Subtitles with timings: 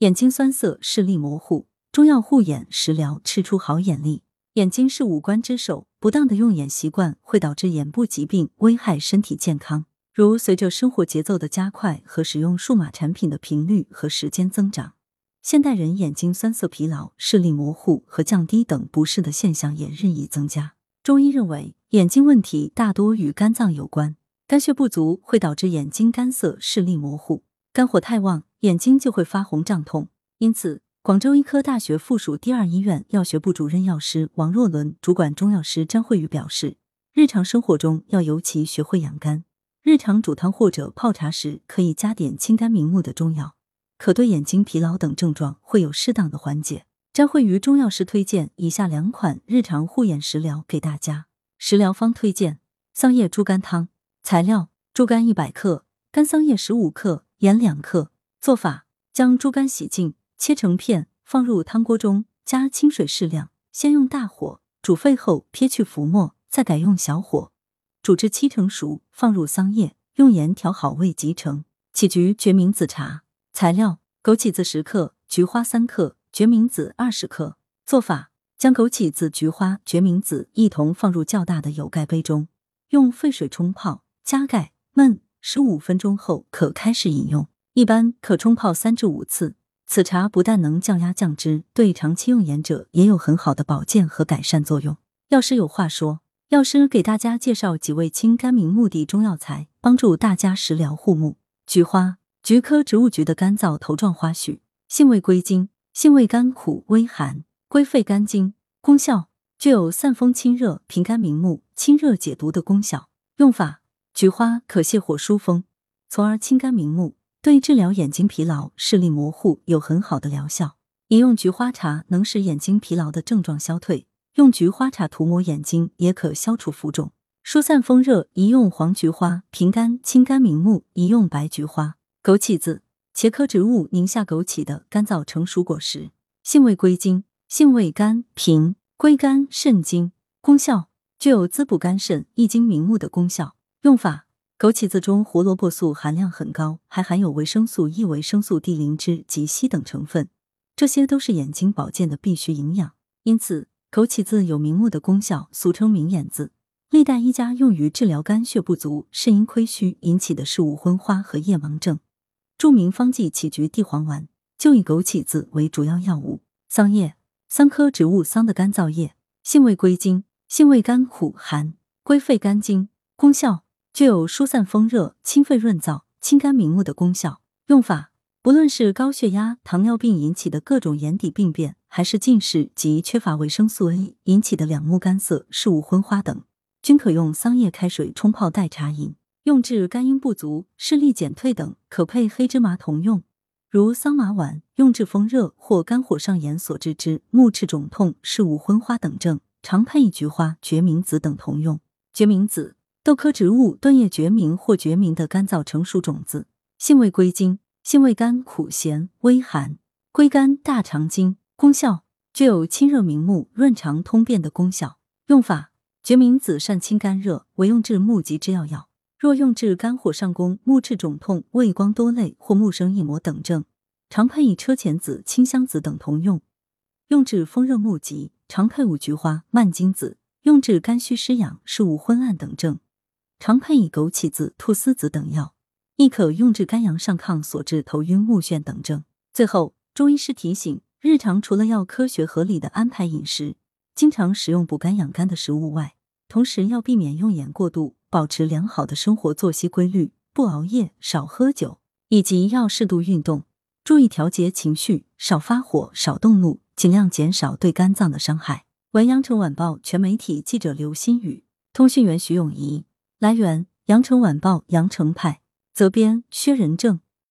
[0.00, 4.24] 眼睛酸涩、视力模糊，中药护眼食疗吃出好眼力。
[4.52, 9.86] 眼睛是五官之首，不当的用眼习惯会导致眼部疾病，危害身体健康。
[10.12, 14.92] 如随着生活节奏的加快和使用数码产品的频率和时间增长，
[15.40, 20.74] 现代人眼睛酸涩、疲劳、视力模糊和降低等不适的现象也日益增加。
[21.02, 24.16] 中医认为，眼睛问题大多与肝脏有关，
[24.46, 28.42] 肝血不足会导致眼睛干涩、视力模糊，肝火太旺。
[28.60, 36.78] 眼睛就会发红胀痛，因此，广州医科大学附属第二医院药学部主任药师王若伦、主管中药师张慧宇表示，
[37.12, 39.44] 日常生活中要尤其学会养肝，
[39.82, 43.54] 日常煮汤或者泡茶时可以加点清肝明目的中药，
[43.98, 46.86] 可对眼睛疲劳等症状会有适当的缓解。
[47.12, 51.26] 张慧瑜中药师推荐以下两款日常护眼食疗给大家。
[51.58, 52.58] 食疗方推荐
[52.92, 53.88] 桑叶猪肝汤，
[54.22, 58.10] 材料：猪肝一百克，干桑叶十五克，盐两克。
[58.46, 67.50] 做法：将猪肝洗净，切成片，放入汤锅中，加清水适量，先用大火煮沸后撇去浮沫，再改用小火
[68.04, 71.64] 煮至七成熟，放入桑叶，用盐调好味即成。
[71.92, 77.58] 杞菊决明子茶材料：枸杞子十克，菊花三克，决明子二十克。
[77.84, 82.46] 做法：将枸杞子、菊花、决明子一同放入较大的有盖杯中，
[82.90, 87.48] 用沸水冲泡，加盖焖十五分钟后可开始饮用。
[87.76, 89.54] 一般可冲泡三至五次。
[89.86, 94.96] 此茶不但能降压降脂，对长期用眼者也有很好的保健和改善作用。
[95.28, 101.36] 药师有话说，药师给大家介绍几味清肝明目的中药材，帮助大家食疗护目。
[101.66, 108.54] 菊花，菊科植物菊的干燥头状花序，性味归经：性味甘苦微寒，归肺肝经。
[108.80, 113.10] 功效：具有散风清热、平肝明目、清热解毒的功效。
[113.36, 113.82] 用法：
[114.14, 115.64] 菊花可泻火疏风，
[116.08, 117.15] 从而清肝明目。
[117.46, 120.78] 对治疗眼睛疲劳、视力模糊有很好的疗效。
[121.10, 127.12] 饮用菊花茶能使眼睛疲劳的症状消退，用菊花茶涂抹眼睛也可消除浮肿、
[127.44, 128.26] 疏散风热。
[128.32, 131.94] 宜用黄菊花，平肝清肝明目；宜用白菊花。
[132.24, 132.82] 枸杞子，
[133.14, 136.10] 茄科植物宁夏枸杞的干燥成熟果实。
[136.42, 140.10] 性味归经：性味甘平，归肝肾经。
[140.40, 140.88] 功效：
[141.20, 143.54] 具有滋补肝肾、益精明目的功效。
[143.82, 144.25] 用法。
[144.58, 150.30] 枸杞子中胡萝卜素含量很高，还含有维生素 E、维生素 D 磷脂及硒等成分，
[150.74, 152.92] 这些都是眼睛保健的必需营养。
[153.24, 156.52] 因此，枸杞子有明目的功效，俗称明眼子。
[156.88, 161.98] 历代医家用于治疗肝血不足、肾阴亏虚引起的视物昏花和夜盲症。
[162.56, 166.40] 著名方剂杞菊地黄丸就以枸杞子为主要药物。
[166.70, 167.16] 桑叶，
[167.50, 172.88] 桑科植物桑的干燥叶，性味归经：性味甘苦寒，归肺肝经。
[173.16, 173.65] 功效。
[173.96, 177.40] 具有疏散风热、清肺润燥、清肝明目的功效。
[177.68, 178.12] 用法：
[178.42, 186.42] 不论是高血压、糖尿病引起的各种眼底病变，还是近视及缺乏维生素 A 引起的两目干涩、视物昏花等，
[186.82, 189.14] 均可用桑叶开水冲泡代茶饮。
[189.44, 193.22] 用治肝阴不足、视力减退等，可配黑芝麻同用。
[193.70, 201.80] 如桑麻丸，用治风热或肝火上炎所致之目赤肿痛、视物昏花等症，常配以菊花、决明子等同用。
[202.12, 202.75] 决明子。
[203.06, 209.78] 豆科植物断叶决明或决明的干燥成熟种子，性味归经：性味甘苦咸微寒，
[210.10, 211.36] 归肝大肠经。
[211.54, 212.02] 功效：
[212.32, 214.98] 具有清热明目、润肠通便的功效。
[215.28, 215.70] 用法：
[216.02, 218.88] 决明子善清肝热，为用治目疾之要药。
[219.16, 223.64] 若用治肝火上攻、目赤肿痛、畏光多泪或目生翳膜等症，
[224.10, 226.40] 常配以车前子、清香子等同用。
[227.06, 230.16] 用治风热目疾，常配五菊花、蔓荆子。
[230.42, 232.80] 用治肝虚湿痒、视物昏暗等症。
[233.38, 235.54] 常配以枸杞子、菟丝子等药，
[235.96, 239.04] 亦可用治肝阳上亢所致头晕目眩等症。
[239.32, 243.56] 最后，中医师提醒：日常除了要科学合理的安排饮食，
[243.94, 245.94] 经常食用补肝养肝的食物外，
[246.28, 253.44] 同时要避免用眼过度，保持良好的生活作息规律，不熬夜，少喝酒，以及要适度运动，
[253.84, 258.64] 注意调节情绪，少发火，少动怒，尽量减少对肝脏的伤害。
[258.92, 262.86] 文阳城晚报全媒体记者刘新宇，通讯员徐永怡。
[263.18, 265.40] 来源：羊城晚报羊城派，
[265.72, 267.00] 责编：薛仁正。